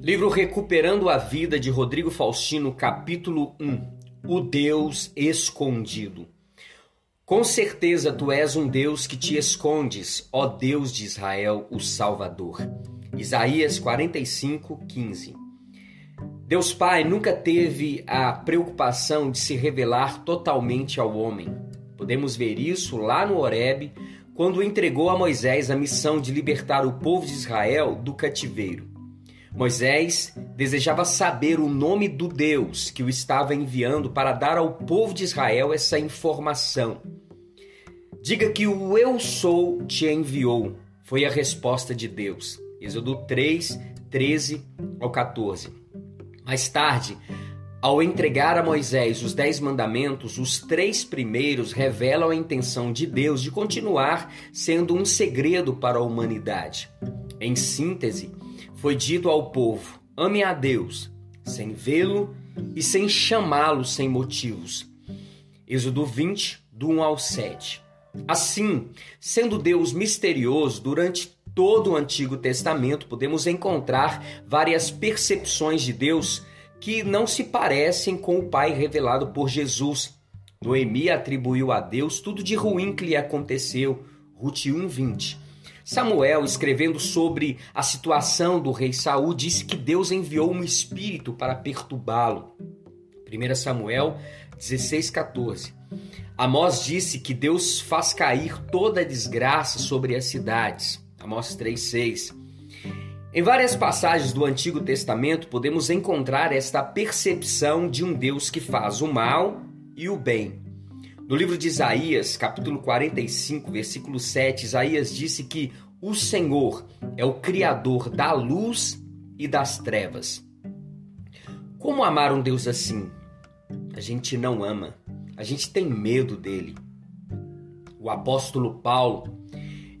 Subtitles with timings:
[0.00, 3.80] Livro Recuperando a Vida de Rodrigo Faustino, capítulo 1
[4.26, 6.28] O Deus Escondido.
[7.26, 12.58] Com certeza tu és um Deus que te escondes, ó Deus de Israel, o Salvador.
[13.16, 15.34] Isaías 45, 15.
[16.46, 21.48] Deus Pai nunca teve a preocupação de se revelar totalmente ao homem.
[21.96, 23.92] Podemos ver isso lá no Horebe,
[24.32, 28.97] quando entregou a Moisés a missão de libertar o povo de Israel do cativeiro.
[29.58, 35.12] Moisés desejava saber o nome do Deus que o estava enviando para dar ao povo
[35.12, 37.02] de Israel essa informação.
[38.22, 42.56] Diga que o Eu Sou te enviou, foi a resposta de Deus.
[42.80, 44.62] Êxodo 3, 13
[45.00, 45.70] ao 14.
[46.46, 47.18] Mais tarde,
[47.82, 53.42] ao entregar a Moisés os Dez Mandamentos, os três primeiros revelam a intenção de Deus
[53.42, 56.88] de continuar sendo um segredo para a humanidade.
[57.40, 58.30] Em síntese,
[58.78, 61.10] foi dito ao povo: ame a Deus,
[61.44, 62.34] sem vê-lo
[62.74, 64.88] e sem chamá-lo sem motivos.
[65.66, 67.82] Êxodo 20, do 1 ao 7.
[68.26, 68.88] Assim,
[69.20, 76.42] sendo Deus misterioso durante todo o Antigo Testamento, podemos encontrar várias percepções de Deus
[76.80, 80.14] que não se parecem com o Pai revelado por Jesus.
[80.62, 84.04] Noemi atribuiu a Deus tudo de ruim que lhe aconteceu.
[84.34, 85.47] Ruth 1:20.
[85.88, 91.54] Samuel, escrevendo sobre a situação do rei Saul, disse que Deus enviou um espírito para
[91.54, 92.54] perturbá-lo.
[93.26, 94.18] 1 Samuel
[94.58, 95.72] 16:14.
[96.36, 101.02] Amós disse que Deus faz cair toda a desgraça sobre as cidades.
[101.18, 102.34] Amós 3:6.
[103.32, 109.00] Em várias passagens do Antigo Testamento podemos encontrar esta percepção de um Deus que faz
[109.00, 109.62] o mal
[109.96, 110.67] e o bem.
[111.28, 115.70] No livro de Isaías, capítulo 45, versículo 7, Isaías disse que
[116.00, 116.86] o Senhor
[117.18, 118.98] é o criador da luz
[119.38, 120.42] e das trevas.
[121.78, 123.10] Como amar um Deus assim?
[123.94, 124.96] A gente não ama,
[125.36, 126.74] a gente tem medo dele.
[128.00, 129.38] O apóstolo Paulo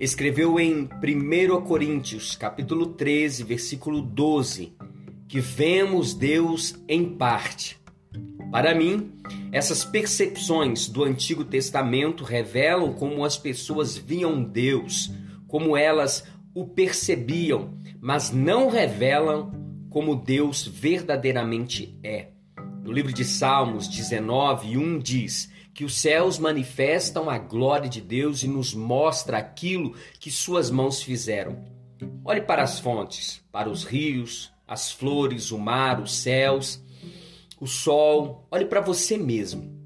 [0.00, 4.72] escreveu em 1 Coríntios, capítulo 13, versículo 12,
[5.28, 7.77] que vemos Deus em parte.
[8.50, 9.12] Para mim,
[9.52, 15.12] essas percepções do Antigo Testamento revelam como as pessoas viam Deus,
[15.46, 19.52] como elas o percebiam, mas não revelam
[19.90, 22.28] como Deus verdadeiramente é.
[22.82, 28.42] No livro de Salmos 19, 1 diz: que os céus manifestam a glória de Deus
[28.42, 31.64] e nos mostra aquilo que suas mãos fizeram.
[32.24, 36.82] Olhe para as fontes, para os rios, as flores, o mar, os céus,
[37.60, 38.46] o sol.
[38.50, 39.76] Olhe para você mesmo.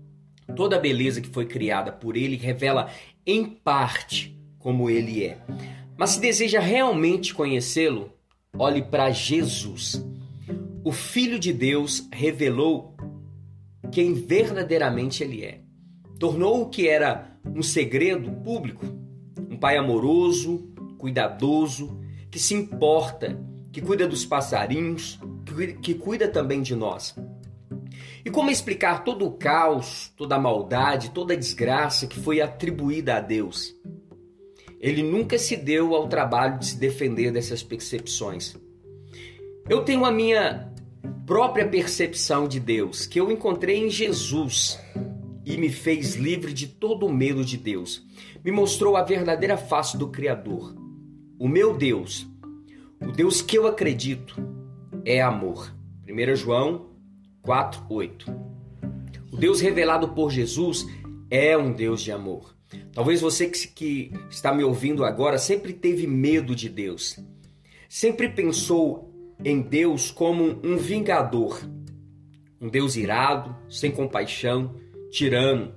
[0.57, 2.91] Toda a beleza que foi criada por ele revela
[3.27, 5.39] em parte como ele é.
[5.97, 8.13] Mas se deseja realmente conhecê-lo,
[8.59, 10.05] olhe para Jesus.
[10.85, 12.97] O Filho de Deus revelou
[13.91, 15.63] quem verdadeiramente ele é
[16.23, 18.87] tornou o que era um segredo público.
[19.51, 21.99] Um pai amoroso, cuidadoso,
[22.31, 23.37] que se importa,
[23.73, 25.19] que cuida dos passarinhos,
[25.83, 27.17] que cuida também de nós.
[28.25, 33.17] E como explicar todo o caos, toda a maldade, toda a desgraça que foi atribuída
[33.17, 33.75] a Deus?
[34.81, 38.57] Ele nunca se deu ao trabalho de se defender dessas percepções.
[39.69, 40.73] Eu tenho a minha
[41.27, 44.79] própria percepção de Deus, que eu encontrei em Jesus,
[45.45, 48.05] e me fez livre de todo o medo de Deus.
[48.45, 50.75] Me mostrou a verdadeira face do Criador.
[51.39, 52.27] O meu Deus,
[53.01, 54.37] o Deus que eu acredito,
[55.05, 55.75] é amor.
[56.09, 56.92] 1 João
[57.43, 58.27] 4:8.
[59.33, 60.87] O Deus revelado por Jesus
[61.31, 62.55] é um Deus de amor.
[62.93, 67.19] Talvez você que está me ouvindo agora sempre teve medo de Deus.
[67.89, 69.13] Sempre pensou
[69.45, 71.61] em Deus como um vingador,
[72.61, 74.75] um Deus irado, sem compaixão,
[75.11, 75.75] tirano.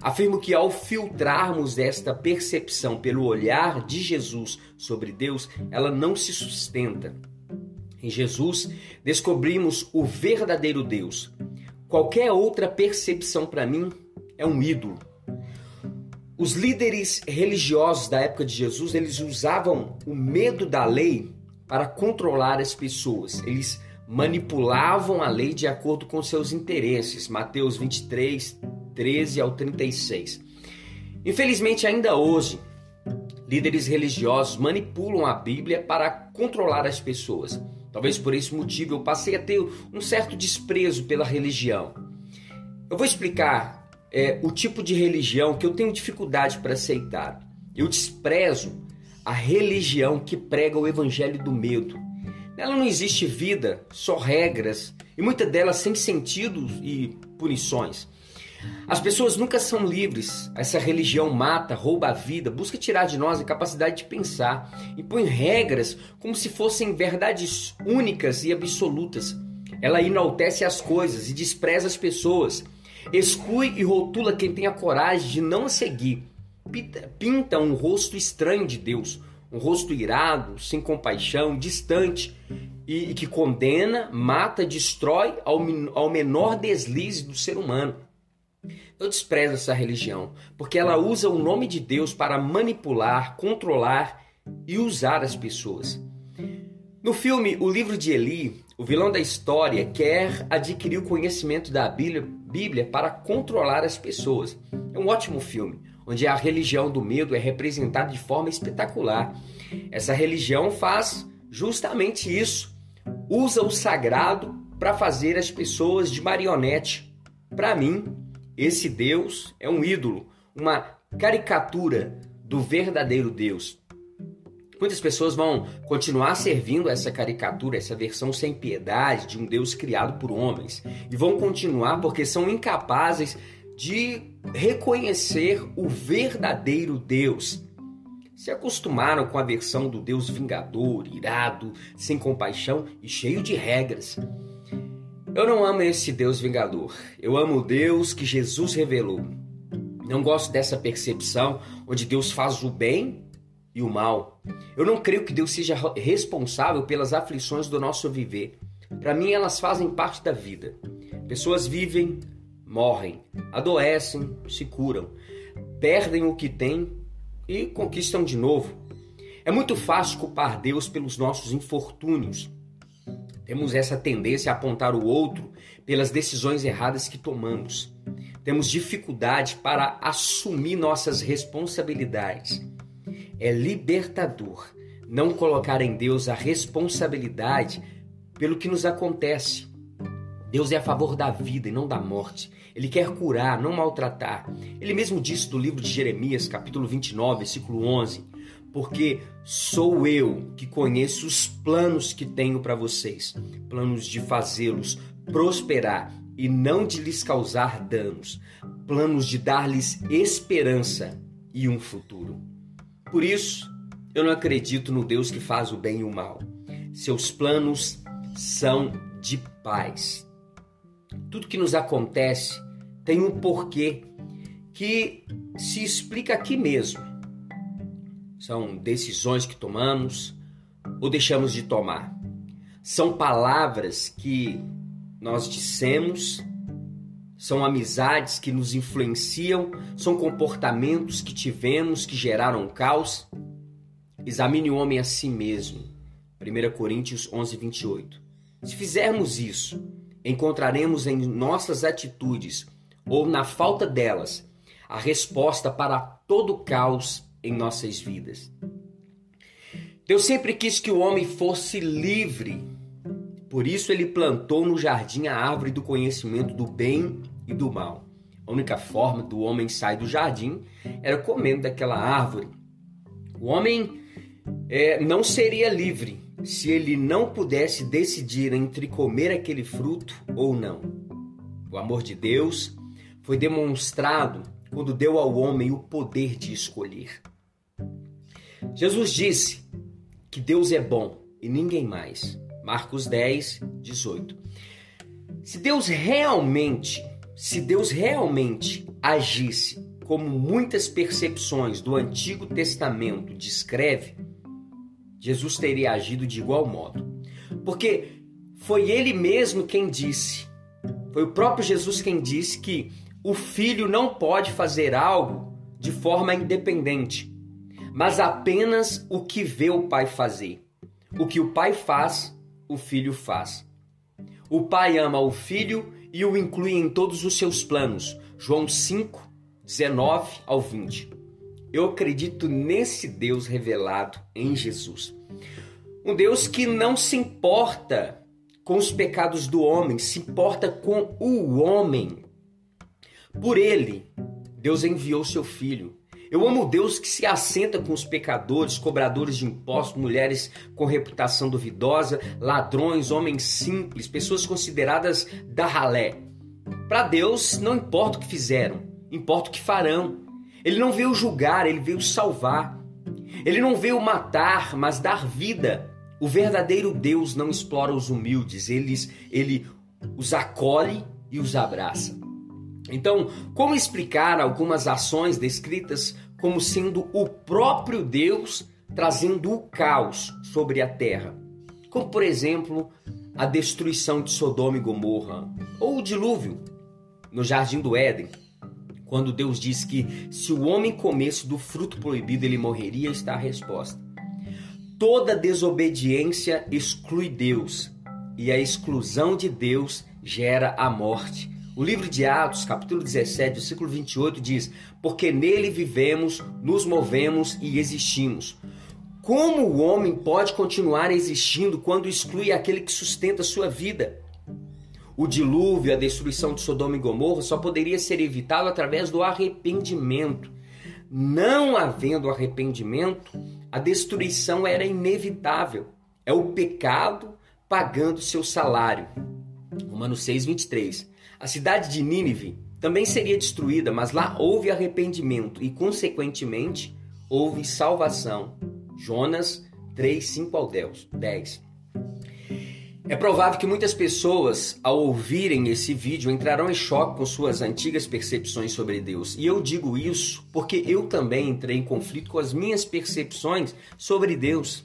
[0.00, 6.32] Afirmo que ao filtrarmos esta percepção pelo olhar de Jesus sobre Deus, ela não se
[6.32, 7.14] sustenta.
[8.02, 8.70] Em Jesus,
[9.04, 11.32] descobrimos o verdadeiro Deus.
[11.88, 13.90] Qualquer outra percepção para mim
[14.38, 14.98] é um ídolo.
[16.38, 21.30] Os líderes religiosos da época de Jesus, eles usavam o medo da lei
[21.66, 23.42] para controlar as pessoas.
[23.46, 27.28] Eles manipulavam a lei de acordo com seus interesses.
[27.28, 28.58] Mateus 23,
[28.94, 30.40] 13 ao 36.
[31.26, 32.58] Infelizmente, ainda hoje,
[33.46, 37.60] líderes religiosos manipulam a Bíblia para controlar as pessoas.
[37.92, 39.60] Talvez por esse motivo eu passei a ter
[39.92, 41.94] um certo desprezo pela religião.
[42.88, 47.40] Eu vou explicar é, o tipo de religião que eu tenho dificuldade para aceitar.
[47.74, 48.86] Eu desprezo
[49.24, 51.98] a religião que prega o evangelho do medo
[52.60, 57.08] Nela não existe vida, só regras, e muitas delas sem sentido e
[57.38, 58.06] punições.
[58.86, 60.50] As pessoas nunca são livres.
[60.54, 65.24] Essa religião mata, rouba a vida, busca tirar de nós a capacidade de pensar, impõe
[65.24, 69.36] regras como se fossem verdades únicas e absolutas.
[69.80, 72.64] Ela enaltece as coisas e despreza as pessoas.
[73.12, 76.24] Exclui e rotula quem tem a coragem de não seguir.
[77.18, 79.20] Pinta um rosto estranho de Deus,
[79.50, 82.36] um rosto irado, sem compaixão, distante
[82.86, 87.94] e, que condena, mata, destrói ao menor deslize do ser humano.
[89.00, 94.20] Eu desprezo essa religião, porque ela usa o nome de Deus para manipular, controlar
[94.66, 95.98] e usar as pessoas.
[97.02, 101.88] No filme O Livro de Eli, o vilão da história quer adquirir o conhecimento da
[101.88, 104.58] Bíblia, para controlar as pessoas.
[104.92, 109.34] É um ótimo filme, onde a religião do medo é representada de forma espetacular.
[109.90, 112.78] Essa religião faz justamente isso.
[113.30, 117.10] Usa o sagrado para fazer as pessoas de marionete.
[117.56, 118.19] Para mim,
[118.62, 120.80] esse Deus é um ídolo, uma
[121.18, 123.80] caricatura do verdadeiro Deus.
[124.78, 130.18] Muitas pessoas vão continuar servindo essa caricatura, essa versão sem piedade de um Deus criado
[130.18, 130.82] por homens.
[131.10, 133.38] E vão continuar porque são incapazes
[133.78, 134.20] de
[134.52, 137.64] reconhecer o verdadeiro Deus.
[138.36, 144.18] Se acostumaram com a versão do Deus vingador, irado, sem compaixão e cheio de regras.
[145.32, 146.92] Eu não amo esse Deus vingador.
[147.20, 149.20] Eu amo o Deus que Jesus revelou.
[150.04, 153.24] Não gosto dessa percepção onde Deus faz o bem
[153.72, 154.42] e o mal.
[154.76, 158.58] Eu não creio que Deus seja responsável pelas aflições do nosso viver.
[159.00, 160.74] Para mim, elas fazem parte da vida.
[161.28, 162.18] Pessoas vivem,
[162.66, 163.22] morrem,
[163.52, 165.10] adoecem, se curam,
[165.78, 166.90] perdem o que têm
[167.46, 168.74] e conquistam de novo.
[169.44, 172.50] É muito fácil culpar Deus pelos nossos infortúnios.
[173.50, 175.50] Temos essa tendência a apontar o outro
[175.84, 177.92] pelas decisões erradas que tomamos.
[178.44, 182.64] Temos dificuldade para assumir nossas responsabilidades.
[183.40, 184.72] É libertador
[185.08, 187.82] não colocar em Deus a responsabilidade
[188.38, 189.66] pelo que nos acontece.
[190.52, 192.52] Deus é a favor da vida e não da morte.
[192.72, 194.48] Ele quer curar, não maltratar.
[194.80, 198.29] Ele mesmo disse no livro de Jeremias, capítulo 29, versículo 11:
[198.72, 203.34] porque sou eu que conheço os planos que tenho para vocês
[203.68, 208.40] planos de fazê-los prosperar e não de lhes causar danos,
[208.86, 211.20] planos de dar-lhes esperança
[211.52, 212.40] e um futuro.
[213.10, 213.70] Por isso,
[214.14, 216.40] eu não acredito no Deus que faz o bem e o mal.
[216.92, 218.02] Seus planos
[218.34, 220.26] são de paz.
[221.30, 222.60] Tudo que nos acontece
[223.04, 224.02] tem um porquê
[224.72, 225.24] que
[225.58, 227.09] se explica aqui mesmo
[228.40, 230.34] são decisões que tomamos
[230.98, 232.18] ou deixamos de tomar.
[232.82, 234.58] São palavras que
[235.20, 236.42] nós dissemos,
[237.36, 243.28] são amizades que nos influenciam, são comportamentos que tivemos que geraram caos.
[244.24, 245.84] Examine o homem a si mesmo.
[246.40, 248.22] 1 Coríntios 11, 28.
[248.62, 249.86] Se fizermos isso,
[250.24, 252.66] encontraremos em nossas atitudes
[253.06, 254.48] ou na falta delas
[254.88, 258.52] a resposta para todo caos em nossas vidas.
[260.06, 262.62] Deus sempre quis que o homem fosse livre.
[263.48, 268.04] Por isso ele plantou no jardim a árvore do conhecimento do bem e do mal.
[268.46, 270.62] A única forma do homem sair do jardim
[271.02, 272.48] era comendo daquela árvore.
[273.40, 274.00] O homem
[274.68, 280.80] é, não seria livre se ele não pudesse decidir entre comer aquele fruto ou não.
[281.70, 282.76] O amor de Deus
[283.22, 287.20] foi demonstrado quando deu ao homem o poder de escolher.
[288.74, 289.62] Jesus disse
[290.30, 292.38] que Deus é bom e ninguém mais.
[292.64, 294.36] Marcos 10, 18.
[295.44, 297.02] Se Deus realmente,
[297.34, 304.16] se Deus realmente agisse como muitas percepções do Antigo Testamento descreve,
[305.18, 307.22] Jesus teria agido de igual modo.
[307.64, 308.22] Porque
[308.58, 310.46] foi ele mesmo quem disse,
[311.12, 316.34] foi o próprio Jesus quem disse que o filho não pode fazer algo de forma
[316.34, 317.29] independente
[317.92, 320.64] mas apenas o que vê o pai fazer.
[321.18, 322.36] O que o pai faz,
[322.68, 323.66] o filho faz.
[324.48, 328.16] O pai ama o filho e o inclui em todos os seus planos.
[328.38, 329.28] João 5,
[329.64, 331.10] 19 ao 20.
[331.72, 335.14] Eu acredito nesse Deus revelado em Jesus.
[336.04, 338.24] Um Deus que não se importa
[338.64, 342.24] com os pecados do homem, se importa com o homem.
[343.40, 344.06] Por ele,
[344.58, 345.99] Deus enviou seu filho
[346.30, 351.50] Eu amo Deus que se assenta com os pecadores, cobradores de impostos, mulheres com reputação
[351.50, 356.18] duvidosa, ladrões, homens simples, pessoas consideradas da ralé.
[356.88, 360.20] Para Deus, não importa o que fizeram, importa o que farão.
[360.64, 362.78] Ele não veio julgar, ele veio salvar.
[363.44, 365.90] Ele não veio matar, mas dar vida.
[366.20, 368.94] O verdadeiro Deus não explora os humildes, ele,
[369.32, 369.66] ele
[370.16, 372.19] os acolhe e os abraça.
[372.90, 380.80] Então, como explicar algumas ações descritas como sendo o próprio Deus trazendo o caos sobre
[380.80, 381.34] a terra?
[381.90, 382.90] Como, por exemplo,
[383.36, 386.60] a destruição de Sodoma e Gomorra, ou o dilúvio
[387.32, 388.28] no jardim do Éden,
[389.06, 393.38] quando Deus diz que se o homem comesse do fruto proibido ele morreria, está a
[393.38, 394.00] resposta.
[394.98, 397.90] Toda desobediência exclui Deus,
[398.36, 401.50] e a exclusão de Deus gera a morte.
[401.80, 404.70] O livro de Atos, capítulo 17, versículo 28 diz:
[405.00, 408.58] Porque nele vivemos, nos movemos e existimos.
[409.22, 414.20] Como o homem pode continuar existindo quando exclui aquele que sustenta sua vida?
[415.16, 420.52] O dilúvio, a destruição de Sodoma e Gomorra só poderia ser evitado através do arrependimento.
[421.10, 423.32] Não havendo arrependimento,
[423.72, 425.86] a destruição era inevitável.
[426.26, 429.06] É o pecado pagando seu salário.
[429.90, 431.10] Romanos 6, 23.
[431.40, 436.94] A cidade de Nínive também seria destruída, mas lá houve arrependimento e, consequentemente,
[437.30, 438.58] houve salvação.
[438.98, 441.62] Jonas 3, 5 ao 10.
[443.08, 448.06] É provável que muitas pessoas, ao ouvirem esse vídeo, entrarão em choque com suas antigas
[448.06, 449.34] percepções sobre Deus.
[449.38, 454.36] E eu digo isso porque eu também entrei em conflito com as minhas percepções sobre
[454.36, 454.84] Deus.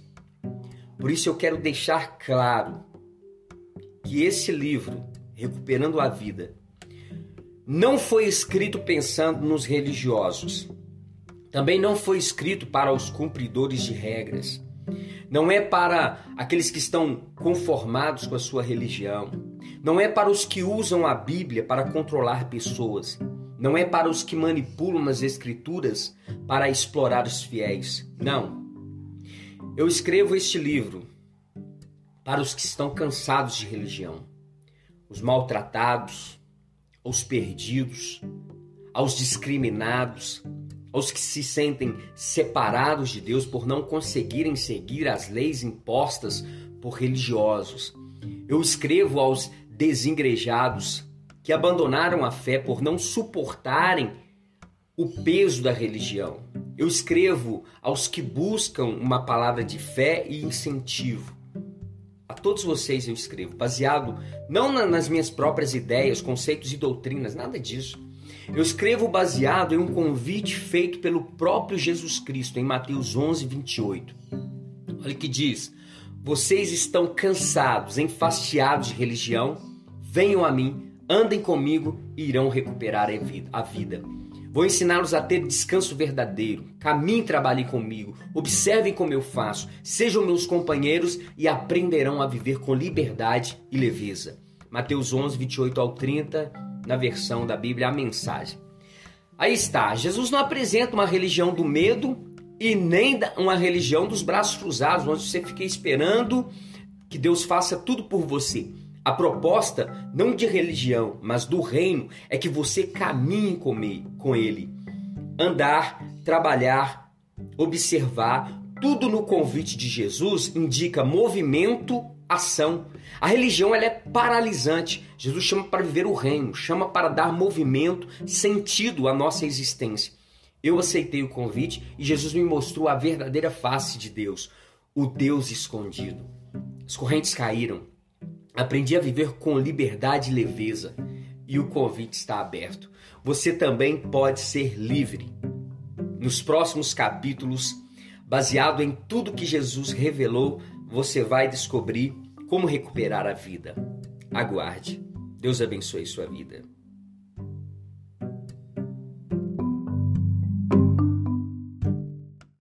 [0.97, 2.79] Por isso eu quero deixar claro
[4.05, 5.03] que esse livro,
[5.35, 6.55] Recuperando a Vida,
[7.67, 10.69] não foi escrito pensando nos religiosos.
[11.51, 14.63] Também não foi escrito para os cumpridores de regras.
[15.29, 19.31] Não é para aqueles que estão conformados com a sua religião.
[19.83, 23.19] Não é para os que usam a Bíblia para controlar pessoas.
[23.57, 26.15] Não é para os que manipulam as Escrituras
[26.47, 28.07] para explorar os fiéis.
[28.21, 28.63] Não.
[29.75, 31.07] Eu escrevo este livro
[32.23, 34.23] para os que estão cansados de religião,
[35.09, 36.39] os maltratados,
[37.03, 38.21] os perdidos,
[38.93, 40.43] aos discriminados,
[40.91, 46.45] aos que se sentem separados de Deus por não conseguirem seguir as leis impostas
[46.81, 47.93] por religiosos.
[48.47, 51.03] Eu escrevo aos desengrejados
[51.43, 54.13] que abandonaram a fé por não suportarem
[54.95, 56.39] o peso da religião.
[56.77, 61.34] Eu escrevo aos que buscam uma palavra de fé e incentivo
[62.45, 67.99] todos vocês eu escrevo, baseado não nas minhas próprias ideias, conceitos e doutrinas, nada disso.
[68.47, 74.15] Eu escrevo baseado em um convite feito pelo próprio Jesus Cristo em Mateus 11, 28.
[75.03, 75.73] Olha que diz:
[76.23, 79.57] Vocês estão cansados, enfastiados de religião?
[79.99, 83.09] Venham a mim, andem comigo e irão recuperar
[83.51, 84.03] a vida.
[84.55, 86.63] Vou ensiná-los a ter descanso verdadeiro.
[86.79, 88.15] Caminhem e trabalhem comigo.
[88.33, 89.67] Observem como eu faço.
[89.83, 94.39] Sejam meus companheiros e aprenderão a viver com liberdade e leveza.
[94.71, 96.53] Mateus 11, 28 ao 30,
[96.87, 98.57] na versão da Bíblia, a mensagem.
[99.37, 99.93] Aí está.
[99.93, 102.17] Jesus não apresenta uma religião do medo
[102.57, 106.47] e nem uma religião dos braços cruzados, onde você fica esperando
[107.09, 108.71] que Deus faça tudo por você.
[109.05, 113.55] A proposta, não de religião, mas do reino, é que você caminhe
[114.17, 114.67] com ele.
[115.39, 117.11] Andar, trabalhar,
[117.55, 122.87] observar, tudo no convite de Jesus indica movimento, ação.
[123.21, 125.05] A religião ela é paralisante.
[125.19, 130.13] Jesus chama para viver o reino, chama para dar movimento, sentido à nossa existência.
[130.63, 134.49] Eu aceitei o convite e Jesus me mostrou a verdadeira face de Deus,
[134.95, 136.25] o Deus escondido.
[136.87, 137.83] As correntes caíram,
[138.55, 140.95] Aprendi a viver com liberdade e leveza
[141.47, 142.89] e o convite está aberto.
[143.23, 145.29] Você também pode ser livre.
[146.19, 147.75] Nos próximos capítulos,
[148.25, 152.13] baseado em tudo que Jesus revelou, você vai descobrir
[152.47, 153.75] como recuperar a vida.
[154.33, 155.03] Aguarde.
[155.39, 156.74] Deus abençoe sua vida.